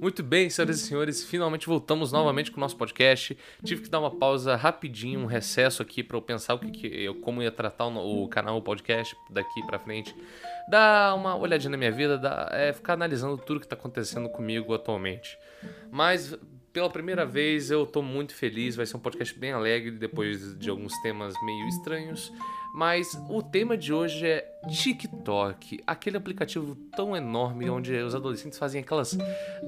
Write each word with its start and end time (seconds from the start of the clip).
Muito 0.00 0.22
bem, 0.22 0.48
senhoras 0.48 0.80
e 0.80 0.86
senhores, 0.86 1.24
finalmente 1.24 1.66
voltamos 1.66 2.12
novamente 2.12 2.52
com 2.52 2.58
o 2.58 2.60
nosso 2.60 2.76
podcast. 2.76 3.36
Tive 3.64 3.82
que 3.82 3.88
dar 3.88 3.98
uma 3.98 4.10
pausa 4.10 4.54
rapidinho, 4.54 5.20
um 5.20 5.26
recesso 5.26 5.82
aqui 5.82 6.04
para 6.04 6.16
eu 6.16 6.22
pensar 6.22 6.54
o 6.54 6.58
que, 6.60 6.70
que 6.70 6.86
eu 6.86 7.16
como 7.16 7.42
ia 7.42 7.50
tratar 7.50 7.86
o, 7.86 8.24
o 8.24 8.28
canal, 8.28 8.56
o 8.56 8.62
podcast 8.62 9.16
daqui 9.28 9.60
para 9.66 9.78
frente. 9.78 10.14
Dar 10.70 11.16
uma 11.16 11.34
olhadinha 11.36 11.70
na 11.70 11.76
minha 11.76 11.90
vida, 11.90 12.16
dar, 12.16 12.48
é, 12.52 12.72
ficar 12.72 12.92
analisando 12.92 13.36
tudo 13.38 13.58
que 13.58 13.66
tá 13.66 13.74
acontecendo 13.74 14.28
comigo 14.28 14.72
atualmente. 14.72 15.36
Mas 15.90 16.38
pela 16.72 16.90
primeira 16.90 17.24
vez 17.24 17.70
eu 17.70 17.86
tô 17.86 18.02
muito 18.02 18.34
feliz, 18.34 18.76
vai 18.76 18.86
ser 18.86 18.96
um 18.96 19.00
podcast 19.00 19.38
bem 19.38 19.52
alegre 19.52 19.90
depois 19.92 20.56
de 20.58 20.70
alguns 20.70 20.92
temas 21.02 21.34
meio 21.42 21.68
estranhos. 21.68 22.32
Mas 22.74 23.18
o 23.28 23.42
tema 23.42 23.76
de 23.76 23.92
hoje 23.92 24.26
é 24.26 24.46
TikTok, 24.68 25.82
aquele 25.86 26.16
aplicativo 26.16 26.76
tão 26.94 27.16
enorme 27.16 27.68
onde 27.70 27.94
os 27.96 28.14
adolescentes 28.14 28.58
fazem 28.58 28.80
aquelas 28.80 29.16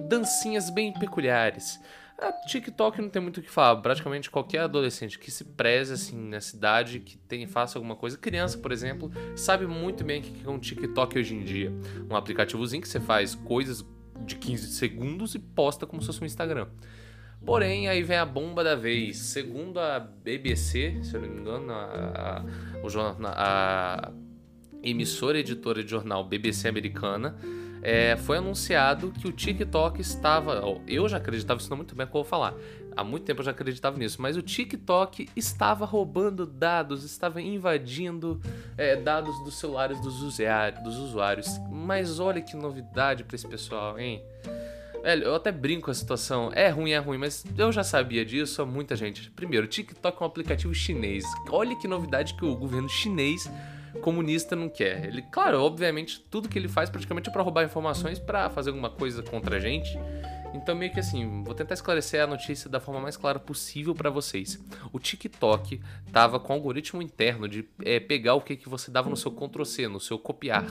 dancinhas 0.08 0.70
bem 0.70 0.92
peculiares. 0.92 1.80
A 2.20 2.30
TikTok 2.32 3.00
não 3.00 3.08
tem 3.08 3.22
muito 3.22 3.38
o 3.38 3.42
que 3.42 3.50
falar. 3.50 3.80
Praticamente 3.80 4.30
qualquer 4.30 4.60
adolescente 4.60 5.18
que 5.18 5.30
se 5.30 5.42
preze 5.42 5.94
assim 5.94 6.28
na 6.28 6.40
cidade, 6.40 7.00
que 7.00 7.16
tem, 7.16 7.46
faça 7.46 7.78
alguma 7.78 7.96
coisa, 7.96 8.18
criança, 8.18 8.58
por 8.58 8.70
exemplo, 8.70 9.10
sabe 9.34 9.66
muito 9.66 10.04
bem 10.04 10.20
o 10.20 10.22
que 10.22 10.46
é 10.46 10.50
um 10.50 10.58
TikTok 10.58 11.18
hoje 11.18 11.34
em 11.34 11.42
dia. 11.42 11.72
Um 12.10 12.14
aplicativozinho 12.14 12.82
que 12.82 12.88
você 12.88 13.00
faz 13.00 13.34
coisas 13.34 13.82
de 14.24 14.36
15 14.36 14.72
segundos 14.72 15.34
e 15.34 15.38
posta 15.38 15.86
como 15.86 16.00
se 16.00 16.06
fosse 16.06 16.22
um 16.22 16.26
Instagram. 16.26 16.68
Porém, 17.44 17.88
aí 17.88 18.02
vem 18.02 18.18
a 18.18 18.26
bomba 18.26 18.62
da 18.62 18.74
vez. 18.74 19.16
Segundo 19.16 19.80
a 19.80 19.98
BBC, 19.98 21.00
se 21.02 21.14
eu 21.14 21.22
não 21.22 21.28
me 21.28 21.40
engano, 21.40 21.72
a, 21.72 22.44
a, 23.28 23.34
a 23.34 24.12
emissora 24.82 25.38
editora 25.38 25.82
de 25.82 25.90
jornal 25.90 26.24
BBC 26.24 26.68
americana, 26.68 27.36
é, 27.82 28.16
foi 28.16 28.36
anunciado 28.36 29.10
que 29.10 29.26
o 29.26 29.32
TikTok 29.32 30.00
estava. 30.00 30.60
Eu 30.86 31.08
já 31.08 31.16
acreditava, 31.16 31.60
isso 31.60 31.70
não 31.70 31.78
muito 31.78 31.94
bem 31.94 32.04
é 32.04 32.06
que 32.06 32.10
eu 32.10 32.22
vou 32.22 32.24
falar. 32.24 32.54
Há 33.00 33.04
muito 33.04 33.24
tempo 33.24 33.40
eu 33.40 33.44
já 33.46 33.52
acreditava 33.52 33.96
nisso, 33.96 34.20
mas 34.20 34.36
o 34.36 34.42
TikTok 34.42 35.30
estava 35.34 35.86
roubando 35.86 36.44
dados, 36.44 37.02
estava 37.02 37.40
invadindo 37.40 38.38
é, 38.76 38.94
dados 38.94 39.42
dos 39.42 39.58
celulares 39.58 39.98
dos 40.02 40.20
usuários, 40.20 40.82
dos 40.84 40.98
usuários. 40.98 41.48
Mas 41.70 42.20
olha 42.20 42.42
que 42.42 42.54
novidade 42.54 43.24
para 43.24 43.36
esse 43.36 43.48
pessoal, 43.48 43.98
hein? 43.98 44.22
Velho, 45.02 45.24
eu 45.24 45.34
até 45.34 45.50
brinco 45.50 45.86
com 45.86 45.90
a 45.90 45.94
situação. 45.94 46.50
É 46.52 46.68
ruim, 46.68 46.90
é 46.90 46.98
ruim, 46.98 47.16
mas 47.16 47.42
eu 47.56 47.72
já 47.72 47.82
sabia 47.82 48.22
disso 48.22 48.60
há 48.60 48.66
muita 48.66 48.94
gente. 48.94 49.30
Primeiro, 49.30 49.64
o 49.64 49.68
TikTok 49.70 50.20
é 50.20 50.22
um 50.22 50.26
aplicativo 50.26 50.74
chinês. 50.74 51.24
Olha 51.48 51.74
que 51.76 51.88
novidade 51.88 52.34
que 52.34 52.44
o 52.44 52.54
governo 52.54 52.90
chinês 52.90 53.50
comunista 54.02 54.54
não 54.54 54.68
quer. 54.68 55.06
Ele, 55.06 55.22
claro, 55.22 55.62
obviamente, 55.62 56.20
tudo 56.30 56.50
que 56.50 56.58
ele 56.58 56.68
faz 56.68 56.90
praticamente 56.90 57.30
é 57.30 57.32
para 57.32 57.42
roubar 57.42 57.64
informações 57.64 58.18
para 58.18 58.50
fazer 58.50 58.68
alguma 58.68 58.90
coisa 58.90 59.22
contra 59.22 59.56
a 59.56 59.58
gente. 59.58 59.98
Então, 60.52 60.74
meio 60.74 60.92
que 60.92 60.98
assim, 60.98 61.42
vou 61.44 61.54
tentar 61.54 61.74
esclarecer 61.74 62.22
a 62.22 62.26
notícia 62.26 62.68
da 62.68 62.80
forma 62.80 63.00
mais 63.00 63.16
clara 63.16 63.38
possível 63.38 63.94
para 63.94 64.10
vocês. 64.10 64.58
O 64.92 64.98
TikTok 64.98 65.80
tava 66.12 66.40
com 66.40 66.52
um 66.52 66.56
algoritmo 66.56 67.00
interno 67.00 67.48
de 67.48 67.68
é, 67.84 68.00
pegar 68.00 68.34
o 68.34 68.40
que, 68.40 68.56
que 68.56 68.68
você 68.68 68.90
dava 68.90 69.08
no 69.08 69.16
seu 69.16 69.30
Ctrl-C, 69.30 69.86
no 69.88 70.00
seu 70.00 70.18
copiar. 70.18 70.66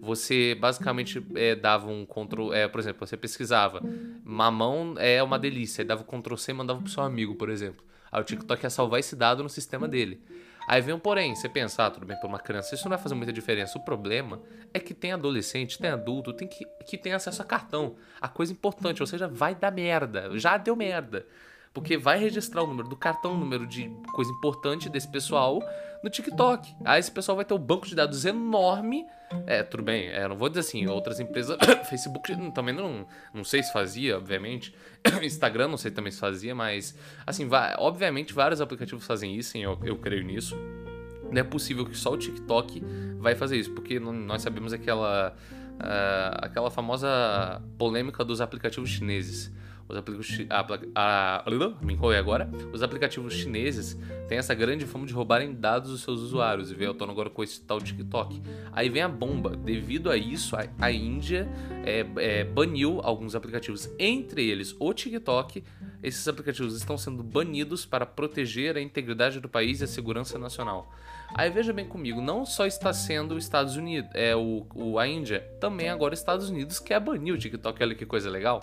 Você 0.00 0.54
basicamente 0.54 1.24
é, 1.34 1.54
dava 1.54 1.88
um 1.88 2.04
Ctrl, 2.04 2.52
é, 2.52 2.68
por 2.68 2.80
exemplo, 2.80 3.06
você 3.06 3.16
pesquisava 3.16 3.80
mamão 4.22 4.94
é 4.98 5.22
uma 5.22 5.38
delícia, 5.38 5.82
e 5.82 5.84
dava 5.84 6.02
o 6.02 6.04
Ctrl-C 6.04 6.50
e 6.50 6.54
mandava 6.54 6.80
pro 6.80 6.90
seu 6.90 7.02
amigo, 7.02 7.34
por 7.34 7.48
exemplo. 7.48 7.84
Aí 8.12 8.20
o 8.20 8.24
TikTok 8.24 8.62
ia 8.62 8.70
salvar 8.70 9.00
esse 9.00 9.16
dado 9.16 9.42
no 9.42 9.48
sistema 9.48 9.88
dele. 9.88 10.20
Aí 10.66 10.80
vem 10.80 10.94
um 10.94 10.98
porém, 10.98 11.34
você 11.34 11.48
pensa, 11.48 11.86
ah, 11.86 11.90
tudo 11.90 12.06
bem, 12.06 12.16
para 12.18 12.28
uma 12.28 12.38
criança 12.38 12.74
isso 12.74 12.84
não 12.84 12.90
vai 12.90 12.98
fazer 12.98 13.14
muita 13.14 13.32
diferença. 13.32 13.78
O 13.78 13.84
problema 13.84 14.40
é 14.72 14.80
que 14.80 14.94
tem 14.94 15.12
adolescente, 15.12 15.78
tem 15.78 15.90
adulto, 15.90 16.32
tem 16.32 16.48
que, 16.48 16.64
que 16.86 16.96
tem 16.96 17.12
acesso 17.12 17.42
a 17.42 17.44
cartão. 17.44 17.96
A 18.20 18.28
coisa 18.28 18.52
importante, 18.52 19.02
ou 19.02 19.06
seja, 19.06 19.28
vai 19.28 19.54
dar 19.54 19.70
merda. 19.70 20.30
Já 20.38 20.56
deu 20.56 20.74
merda. 20.74 21.26
Porque 21.74 21.98
vai 21.98 22.18
registrar 22.18 22.62
o 22.62 22.66
número 22.68 22.88
do 22.88 22.96
cartão, 22.96 23.34
o 23.34 23.36
número 23.36 23.66
de 23.66 23.90
coisa 24.14 24.30
importante 24.30 24.88
desse 24.88 25.08
pessoal 25.08 25.60
no 26.04 26.08
TikTok. 26.08 26.72
Aí 26.84 27.00
esse 27.00 27.10
pessoal 27.10 27.34
vai 27.34 27.44
ter 27.44 27.54
um 27.54 27.58
banco 27.58 27.86
de 27.86 27.94
dados 27.94 28.24
enorme. 28.24 29.06
É, 29.46 29.62
tudo 29.62 29.82
bem, 29.82 30.06
é, 30.08 30.28
não 30.28 30.36
vou 30.36 30.48
dizer 30.48 30.60
assim, 30.60 30.86
outras 30.86 31.18
empresas, 31.18 31.56
Facebook 31.90 32.30
também 32.52 32.74
não, 32.74 33.06
não 33.32 33.42
sei 33.42 33.62
se 33.62 33.72
fazia, 33.72 34.16
obviamente. 34.16 34.72
Instagram 35.22 35.66
não 35.66 35.76
sei 35.76 35.90
também 35.90 36.12
se 36.12 36.20
fazia, 36.20 36.54
mas 36.54 36.96
assim, 37.26 37.48
vai, 37.48 37.74
obviamente 37.78 38.32
vários 38.32 38.60
aplicativos 38.60 39.04
fazem 39.04 39.34
isso, 39.34 39.56
eu, 39.56 39.78
eu 39.82 39.96
creio 39.96 40.22
nisso. 40.22 40.56
Não 41.30 41.40
é 41.40 41.42
possível 41.42 41.84
que 41.84 41.96
só 41.96 42.12
o 42.12 42.16
TikTok 42.16 42.84
vai 43.18 43.34
fazer 43.34 43.56
isso, 43.56 43.72
porque 43.72 43.98
nós 43.98 44.42
sabemos 44.42 44.72
aquela, 44.72 45.34
uh, 45.80 46.44
aquela 46.44 46.70
famosa 46.70 47.60
polêmica 47.76 48.24
dos 48.24 48.40
aplicativos 48.40 48.90
chineses 48.90 49.50
os 49.88 49.96
aplicativos 49.96 50.46
a, 50.94 51.44
me 51.82 51.92
enrolei 51.92 52.18
agora. 52.18 52.50
Os 52.72 52.82
aplicativos 52.82 53.34
chineses 53.34 53.98
têm 54.28 54.38
essa 54.38 54.54
grande 54.54 54.86
fama 54.86 55.06
de 55.06 55.12
roubarem 55.12 55.54
dados 55.54 55.90
dos 55.90 56.02
seus 56.02 56.20
usuários. 56.20 56.70
E 56.70 56.94
tô 56.94 57.04
agora 57.04 57.28
com 57.28 57.42
esse 57.42 57.60
tal 57.60 57.80
TikTok. 57.80 58.40
Aí 58.72 58.88
vem 58.88 59.02
a 59.02 59.08
bomba. 59.08 59.56
Devido 59.56 60.10
a 60.10 60.16
isso, 60.16 60.56
a, 60.56 60.66
a 60.78 60.90
Índia 60.90 61.48
é, 61.84 62.06
é, 62.16 62.44
baniu 62.44 63.00
alguns 63.02 63.34
aplicativos, 63.34 63.90
entre 63.98 64.48
eles 64.48 64.74
o 64.78 64.92
TikTok. 64.92 65.62
Esses 66.02 66.26
aplicativos 66.28 66.76
estão 66.76 66.96
sendo 66.96 67.22
banidos 67.22 67.84
para 67.84 68.06
proteger 68.06 68.76
a 68.76 68.80
integridade 68.80 69.40
do 69.40 69.48
país 69.48 69.80
e 69.80 69.84
a 69.84 69.86
segurança 69.86 70.38
nacional. 70.38 70.90
Aí 71.34 71.50
veja 71.50 71.72
bem 71.72 71.86
comigo, 71.86 72.20
não 72.20 72.46
só 72.46 72.66
está 72.66 72.92
sendo 72.92 73.34
os 73.34 73.42
Estados 73.42 73.76
Unidos, 73.76 74.08
é 74.14 74.36
o, 74.36 74.66
o 74.74 74.98
a 74.98 75.08
Índia, 75.08 75.40
também 75.58 75.88
agora 75.88 76.14
os 76.14 76.20
Estados 76.20 76.48
Unidos 76.48 76.78
quer 76.78 77.00
banir 77.00 77.34
o 77.34 77.38
TikTok. 77.38 77.82
Olha 77.82 77.94
que 77.94 78.06
coisa 78.06 78.30
legal. 78.30 78.60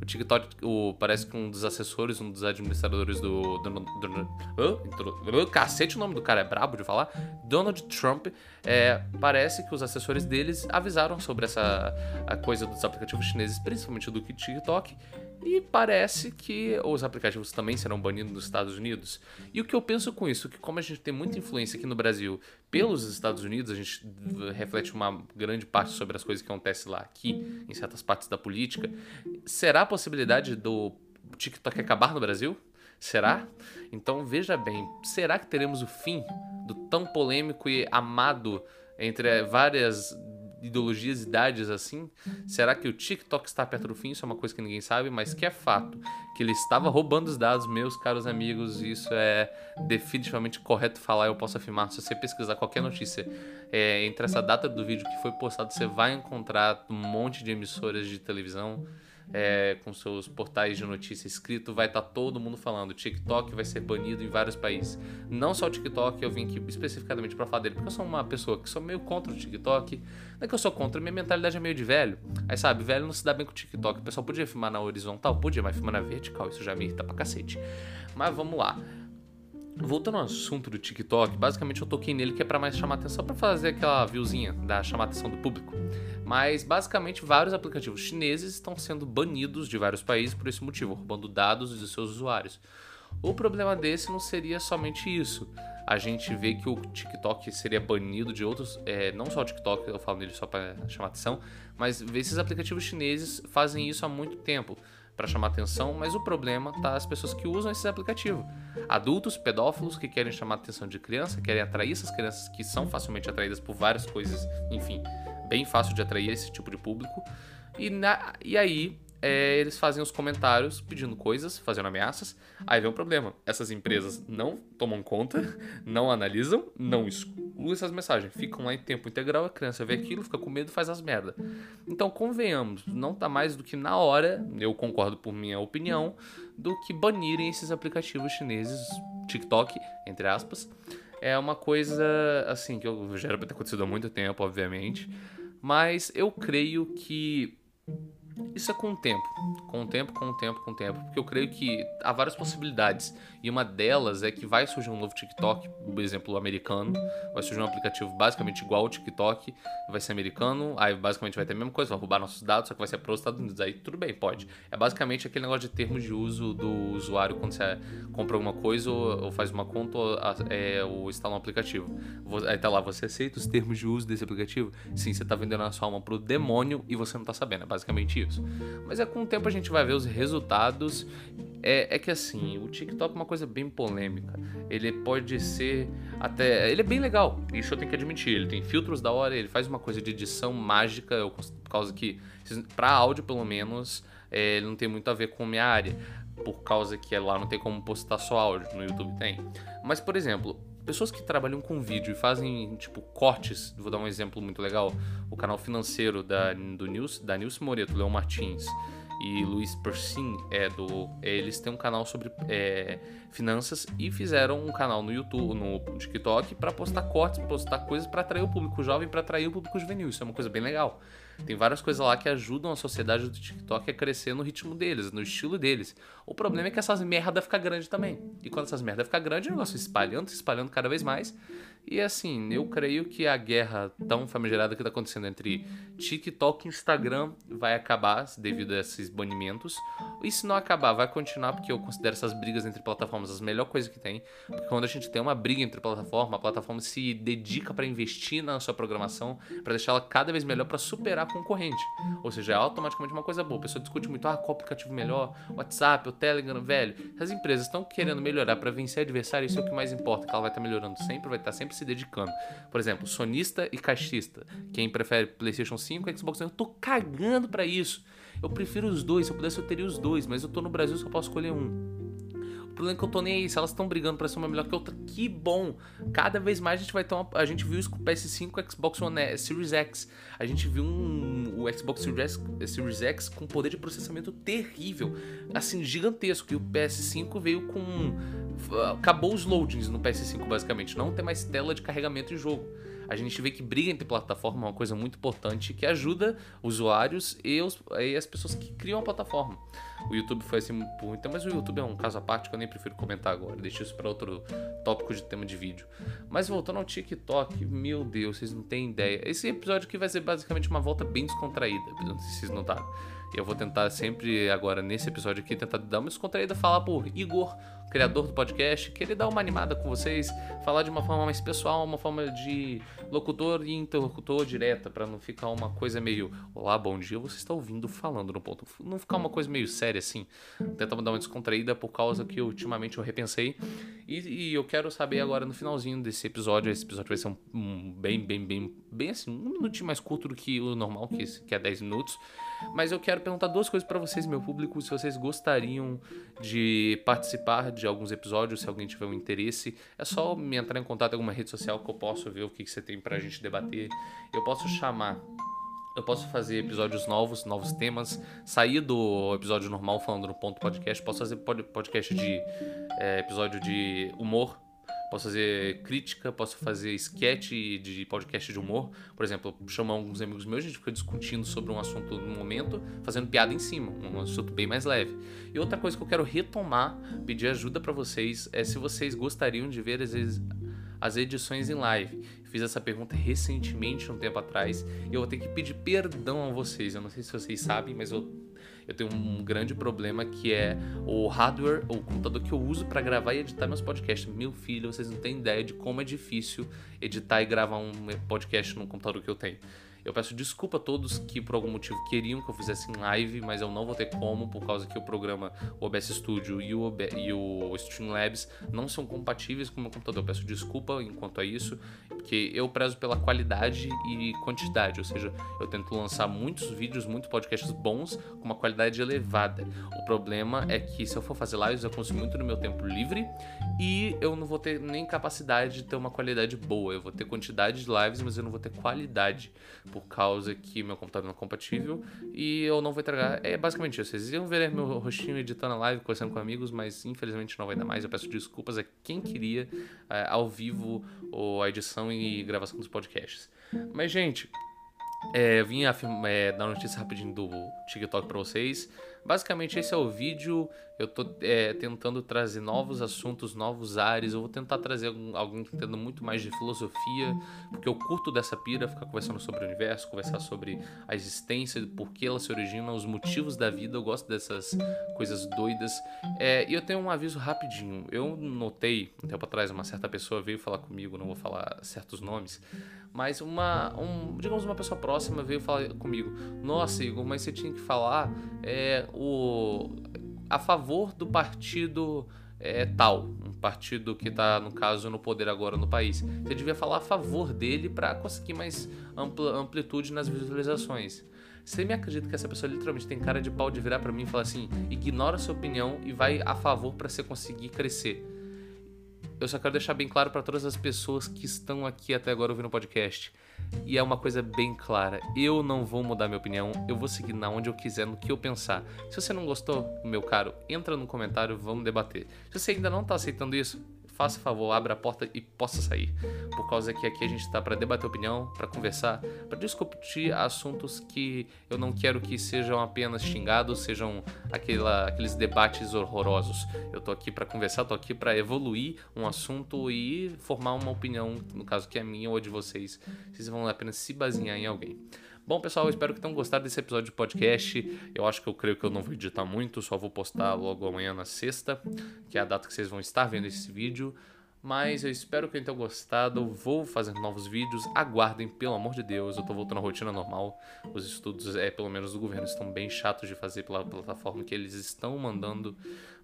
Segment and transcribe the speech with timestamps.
[0.00, 3.58] O TikTok, o, parece que um dos assessores, um dos administradores do.
[3.58, 7.10] do, do, do, cacete, o nome do cara é brabo de falar.
[7.44, 8.28] Donald Trump.
[8.64, 11.94] É, parece que os assessores deles avisaram sobre essa
[12.26, 14.96] a coisa dos aplicativos chineses, principalmente do TikTok,
[15.44, 19.20] e parece que os aplicativos também serão banidos nos Estados Unidos.
[19.52, 21.86] E o que eu penso com isso, que como a gente tem muita influência aqui
[21.86, 22.40] no Brasil
[22.70, 24.04] pelos Estados Unidos, a gente
[24.54, 28.36] reflete uma grande parte sobre as coisas que acontecem lá aqui, em certas partes da
[28.36, 28.90] política.
[29.46, 30.92] Será a possibilidade do
[31.36, 32.56] TikTok acabar no Brasil?
[32.98, 33.46] Será?
[33.92, 36.24] Então veja bem, será que teremos o fim
[36.66, 38.62] do tão polêmico e amado
[38.98, 40.12] entre várias
[40.62, 42.10] ideologias, idades assim?
[42.46, 44.10] Será que o TikTok está perto do fim?
[44.10, 45.98] Isso é uma coisa que ninguém sabe, mas que é fato.
[46.36, 48.80] Que ele estava roubando os dados, meus caros amigos.
[48.80, 49.52] Isso é
[49.86, 51.90] definitivamente correto falar, eu posso afirmar.
[51.90, 53.28] Se você pesquisar qualquer notícia
[53.72, 57.50] é, entre essa data do vídeo que foi postado, você vai encontrar um monte de
[57.50, 58.86] emissoras de televisão
[59.32, 62.94] é, com seus portais de notícia escrito, vai estar tá todo mundo falando.
[62.94, 64.98] TikTok vai ser banido em vários países.
[65.28, 68.24] Não só o TikTok, eu vim aqui especificamente para falar dele, porque eu sou uma
[68.24, 69.96] pessoa que sou meio contra o TikTok.
[69.96, 70.04] Não
[70.40, 72.18] é que eu sou contra, minha mentalidade é meio de velho.
[72.48, 74.00] Aí sabe, velho não se dá bem com o TikTok.
[74.00, 75.36] O pessoal podia filmar na horizontal?
[75.36, 77.58] Podia, mas filmar na vertical, isso já me irrita pra cacete.
[78.14, 78.78] Mas vamos lá.
[79.80, 83.24] Voltando ao assunto do TikTok, basicamente eu toquei nele que é para mais chamar atenção,
[83.24, 85.72] para fazer aquela viewzinha da chamar atenção do público.
[86.28, 91.26] Mas basicamente vários aplicativos chineses estão sendo banidos de vários países por esse motivo, roubando
[91.26, 92.60] dados dos seus usuários.
[93.22, 95.50] O problema desse não seria somente isso.
[95.86, 99.88] A gente vê que o TikTok seria banido de outros, é, não só o TikTok,
[99.88, 101.40] eu falo nele só para chamar atenção,
[101.78, 104.76] mas esses aplicativos chineses fazem isso há muito tempo
[105.16, 108.46] para chamar atenção, mas o problema tá as pessoas que usam esse aplicativo.
[108.86, 113.30] Adultos, pedófilos que querem chamar atenção de criança, querem atrair essas crianças que são facilmente
[113.30, 115.02] atraídas por várias coisas, enfim,
[115.48, 117.22] bem fácil de atrair esse tipo de público.
[117.78, 122.36] E, na, e aí é, eles fazem os comentários pedindo coisas, fazendo ameaças.
[122.66, 123.34] Aí vem um problema.
[123.44, 128.32] Essas empresas não tomam conta, não analisam, não excluem essas mensagens.
[128.32, 131.34] Ficam lá em tempo integral, a criança vê aquilo, fica com medo faz as merda.
[131.86, 136.14] Então, convenhamos, não tá mais do que na hora, eu concordo por minha opinião,
[136.56, 138.80] do que banirem esses aplicativos chineses,
[139.26, 140.70] TikTok, entre aspas.
[141.20, 142.04] É uma coisa,
[142.46, 142.86] assim, que
[143.16, 145.10] já era pra ter acontecido há muito tempo, obviamente.
[145.60, 147.58] Mas eu creio que
[148.54, 149.22] isso é com o tempo.
[149.68, 150.98] Com o tempo, com o tempo, com o tempo.
[151.04, 153.14] Porque eu creio que há várias possibilidades.
[153.42, 156.92] E uma delas é que vai surgir um novo TikTok, por exemplo, americano.
[157.32, 159.54] Vai surgir um aplicativo basicamente igual ao TikTok.
[159.88, 160.74] Vai ser americano.
[160.76, 162.98] Aí basicamente vai ter a mesma coisa, vai roubar nossos dados, só que vai ser
[162.98, 163.60] para os Estados Unidos.
[163.60, 164.48] Aí tudo bem, pode.
[164.70, 167.78] É basicamente aquele negócio de termos de uso do usuário quando você
[168.12, 170.18] compra alguma coisa ou, faz uma conta ou,
[170.50, 171.88] é, ou instala um aplicativo.
[172.46, 174.72] Aí tá lá, você aceita os termos de uso desse aplicativo?
[174.94, 177.62] Sim, você tá vendendo a sua alma pro demônio e você não tá sabendo.
[177.62, 178.27] É basicamente isso.
[178.86, 181.06] Mas é com o tempo a gente vai ver os resultados.
[181.62, 184.38] É, é que assim, o TikTok é uma coisa bem polêmica.
[184.70, 185.88] Ele pode ser
[186.20, 186.70] até.
[186.70, 188.34] Ele é bem legal, isso eu tenho que admitir.
[188.34, 191.92] Ele tem filtros da hora, ele faz uma coisa de edição mágica, eu, por causa
[191.92, 192.20] que,
[192.76, 195.96] pra áudio pelo menos, é, ele não tem muito a ver com minha área.
[196.44, 199.40] Por causa que lá não tem como postar só áudio, no YouTube tem.
[199.82, 204.06] Mas, por exemplo, pessoas que trabalham com vídeo e fazem, tipo, cortes, vou dar um
[204.06, 204.90] exemplo muito legal,
[205.30, 208.64] o canal financeiro da, do News, da Nilce Moreto, Leão Martins
[209.20, 212.98] e Luiz Persin, é do, eles têm um canal sobre é,
[213.32, 218.20] finanças e fizeram um canal no YouTube, no TikTok, para postar cortes, postar coisas para
[218.20, 220.08] atrair o público jovem, para atrair o público juvenil.
[220.08, 221.00] Isso é uma coisa bem legal.
[221.46, 225.12] Tem várias coisas lá que ajudam a sociedade do TikTok a crescer no ritmo deles,
[225.12, 225.94] no estilo deles.
[226.26, 228.18] O problema é que essas merda ficam grandes também.
[228.42, 231.34] E quando essas merda ficam grandes, o negócio se espalhando, se espalhando cada vez mais.
[231.90, 236.68] E assim, eu creio que a guerra tão famigerada que está acontecendo entre TikTok e
[236.68, 239.74] Instagram vai acabar devido a esses banimentos.
[240.22, 243.64] E se não acabar, vai continuar, porque eu considero essas brigas entre plataformas as melhor
[243.64, 244.22] coisa que tem.
[244.46, 248.44] Porque quando a gente tem uma briga entre plataforma, a plataforma se dedica para investir
[248.44, 251.82] na sua programação, para deixar ela cada vez melhor para superar a concorrente.
[252.22, 253.58] Ou seja, é automaticamente uma coisa boa.
[253.58, 255.34] A pessoa discute muito, ah, qual aplicativo melhor?
[255.56, 256.94] WhatsApp, o Telegram, velho.
[257.18, 260.32] As empresas estão querendo melhorar para vencer adversário, isso é o que mais importa, que
[260.32, 262.30] ela vai estar tá melhorando sempre, vai estar tá sempre se dedicando.
[262.70, 264.46] Por exemplo, sonista e caixista.
[264.72, 268.04] Quem prefere PlayStation 5 e Xbox One, eu tô cagando para isso.
[268.42, 270.70] Eu prefiro os dois, se eu pudesse eu teria os dois, mas eu tô no
[270.70, 271.98] Brasil só posso escolher um.
[272.62, 273.48] O problema é que eu tô nem aí.
[273.48, 275.76] Se elas estão brigando pra ser uma melhor que outra, que bom.
[276.12, 277.28] Cada vez mais a gente vai ter uma.
[277.34, 280.08] A gente viu isso com o PS5 e o Xbox One X, Series X.
[280.38, 282.38] A gente viu um, o Xbox Series
[282.68, 285.12] Series X com poder de processamento terrível.
[285.52, 286.52] Assim, gigantesco.
[286.52, 288.16] E o PS5 veio com.
[288.92, 290.96] Acabou os loadings no PS5, basicamente.
[290.96, 292.64] Não tem mais tela de carregamento de jogo
[293.08, 297.38] a gente vê que briga entre plataforma é uma coisa muito importante que ajuda usuários
[297.42, 299.56] e, os, e as pessoas que criam a plataforma.
[300.10, 302.54] O YouTube foi assim por muito mas o YouTube é um caso à parte que
[302.54, 303.56] eu nem prefiro comentar agora.
[303.56, 304.42] Deixa isso para outro
[304.84, 305.86] tópico de tema de vídeo.
[306.28, 309.20] Mas voltando ao TikTok, meu Deus, vocês não têm ideia.
[309.24, 312.86] Esse episódio aqui vai ser basicamente uma volta bem descontraída, não sei se vocês notaram.
[313.34, 317.54] Eu vou tentar sempre, agora nesse episódio aqui, tentar dar uma descontraída, falar por Igor,
[317.90, 320.30] criador do podcast, querer dar uma animada com vocês,
[320.64, 322.80] falar de uma forma mais pessoal, uma forma de
[323.10, 327.54] locutor e interlocutor direta, para não ficar uma coisa meio, olá, bom dia, você está
[327.54, 330.26] ouvindo falando no ponto, não ficar uma coisa meio séria assim.
[330.76, 333.56] Tentar dar uma descontraída por causa que ultimamente eu repensei
[334.08, 337.36] e, e, eu quero saber agora no finalzinho desse episódio, esse episódio vai ser um,
[337.52, 341.24] um bem, bem, bem, bem assim, um minutinho mais curto do que o normal, que,
[341.42, 342.18] que é 10 minutos.
[342.74, 346.00] Mas eu quero perguntar duas coisas para vocês, meu público, se vocês gostariam
[346.40, 350.84] de participar de alguns episódios, se alguém tiver um interesse, é só me entrar em
[350.84, 353.18] contato em alguma rede social que eu posso ver o que, que você tem pra
[353.18, 353.90] gente debater.
[354.32, 355.20] Eu posso chamar
[355.98, 361.02] eu posso fazer episódios novos, novos temas, sair do episódio normal falando no ponto podcast,
[361.02, 362.40] posso fazer podcast de
[363.00, 364.58] é, episódio de humor,
[365.10, 368.90] posso fazer crítica, posso fazer sketch de podcast de humor.
[369.16, 372.80] Por exemplo, chamar alguns amigos meus, a gente fica discutindo sobre um assunto no momento,
[373.02, 375.16] fazendo piada em cima, um assunto bem mais leve.
[375.52, 379.68] E outra coisa que eu quero retomar, pedir ajuda para vocês, é se vocês gostariam
[379.68, 380.00] de ver
[381.00, 382.22] as edições em live.
[382.48, 386.52] Fiz essa pergunta recentemente, um tempo atrás, e eu vou ter que pedir perdão a
[386.52, 386.94] vocês.
[386.94, 388.48] Eu não sei se vocês sabem, mas eu
[388.88, 390.74] eu tenho um grande problema que é
[391.06, 394.26] o hardware, o computador que eu uso para gravar e editar meus podcasts.
[394.26, 396.66] Meu filho, vocês não têm ideia de como é difícil
[396.98, 397.92] editar e gravar um
[398.26, 399.58] podcast no computador que eu tenho.
[400.08, 403.42] Eu peço desculpa a todos que por algum motivo queriam que eu fizesse em live,
[403.42, 406.80] mas eu não vou ter como, por causa que o programa OBS Studio e o,
[406.80, 410.22] OB, e o Streamlabs não são compatíveis com o meu computador.
[410.22, 415.30] Eu peço desculpa enquanto a isso, porque eu prezo pela qualidade e quantidade, ou seja,
[415.60, 419.68] eu tento lançar muitos vídeos, muitos podcasts bons com uma qualidade elevada.
[419.94, 422.86] O problema é que se eu for fazer lives, eu consumo muito no meu tempo
[422.86, 423.26] livre
[423.78, 426.94] e eu não vou ter nem capacidade de ter uma qualidade boa.
[426.94, 429.52] Eu vou ter quantidade de lives, mas eu não vou ter qualidade,
[430.00, 432.02] causa que meu computador não é compatível
[432.32, 433.44] e eu não vou entregar.
[433.44, 434.10] É basicamente isso.
[434.10, 437.76] Vocês iam ver meu rostinho editando a live, conversando com amigos, mas infelizmente não vai
[437.76, 438.04] dar mais.
[438.04, 439.68] Eu peço desculpas a quem queria
[440.08, 443.50] é, ao vivo ou a edição e gravação dos podcasts.
[443.92, 444.50] Mas, gente,
[445.34, 447.50] é, vim é, dar notícia rapidinho do
[447.92, 448.90] TikTok para vocês.
[449.24, 450.68] Basicamente, esse é o vídeo.
[450.98, 454.32] Eu tô é, tentando trazer novos assuntos, novos ares.
[454.32, 457.36] Eu vou tentar trazer algum, alguém que entenda muito mais de filosofia,
[457.70, 462.12] porque eu curto dessa pira, ficar conversando sobre o universo, conversar sobre a existência, por
[462.12, 463.96] que ela se origina, os motivos da vida.
[463.96, 464.76] Eu gosto dessas
[465.16, 465.92] coisas doidas.
[466.40, 468.06] É, e eu tenho um aviso rapidinho.
[468.10, 472.20] Eu notei, um tempo atrás, uma certa pessoa veio falar comigo, não vou falar certos
[472.20, 472.60] nomes,
[473.12, 476.30] mas uma, um, digamos, uma pessoa próxima veio falar comigo:
[476.62, 479.90] Nossa, Igor, mas você tinha que falar é, o,
[480.48, 482.26] a favor do partido
[482.60, 486.20] é, tal, um partido que está, no caso, no poder agora no país.
[486.20, 491.24] Você devia falar a favor dele para conseguir mais ampla, amplitude nas visualizações.
[491.64, 494.22] Você me acredita que essa pessoa literalmente tem cara de pau de virar para mim
[494.22, 498.24] e falar assim: ignora a sua opinião e vai a favor para você conseguir crescer.
[499.40, 502.50] Eu só quero deixar bem claro para todas as pessoas que estão aqui até agora
[502.50, 503.32] ouvindo o podcast.
[503.84, 507.32] E é uma coisa bem clara: eu não vou mudar minha opinião, eu vou seguir
[507.32, 508.82] na onde eu quiser, no que eu pensar.
[509.10, 512.26] Se você não gostou, meu caro, entra no comentário, vamos debater.
[512.50, 513.80] Se você ainda não está aceitando isso,
[514.18, 516.12] faça favor, abra a porta e possa sair.
[516.50, 520.98] Por causa que aqui a gente está para debater opinião, para conversar, para discutir assuntos
[520.98, 526.66] que eu não quero que sejam apenas xingados, sejam aquela, aqueles debates horrorosos.
[526.92, 531.36] Eu tô aqui para conversar, tô aqui para evoluir um assunto e formar uma opinião,
[531.54, 532.98] no caso que é minha ou de vocês.
[533.32, 534.98] Vocês vão apenas se basear em alguém.
[535.48, 538.10] Bom, pessoal, eu espero que tenham gostado desse episódio de podcast.
[538.14, 540.86] Eu acho que eu creio que eu não vou editar muito, só vou postar logo
[540.86, 541.80] amanhã na sexta,
[542.28, 544.14] que é a data que vocês vão estar vendo esse vídeo.
[544.62, 546.46] Mas eu espero que tenham gostado.
[546.48, 547.82] Vou fazer novos vídeos.
[547.94, 549.38] Aguardem, pelo amor de Deus.
[549.38, 550.60] Eu tô voltando à rotina normal.
[550.92, 554.54] Os estudos, é, pelo menos do governo, estão bem chatos de fazer pela plataforma que
[554.54, 555.74] eles estão mandando.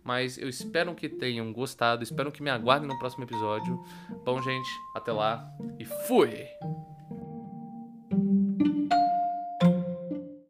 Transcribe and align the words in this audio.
Mas 0.02 0.36
eu 0.36 0.50
espero 0.50 0.94
que 0.94 1.08
tenham 1.08 1.50
gostado. 1.50 2.02
Espero 2.02 2.30
que 2.30 2.42
me 2.42 2.50
aguardem 2.50 2.86
no 2.86 2.98
próximo 2.98 3.24
episódio. 3.24 3.82
Bom, 4.22 4.42
gente, 4.42 4.68
até 4.94 5.12
lá 5.12 5.50
e 5.78 5.86
fui! 5.86 6.46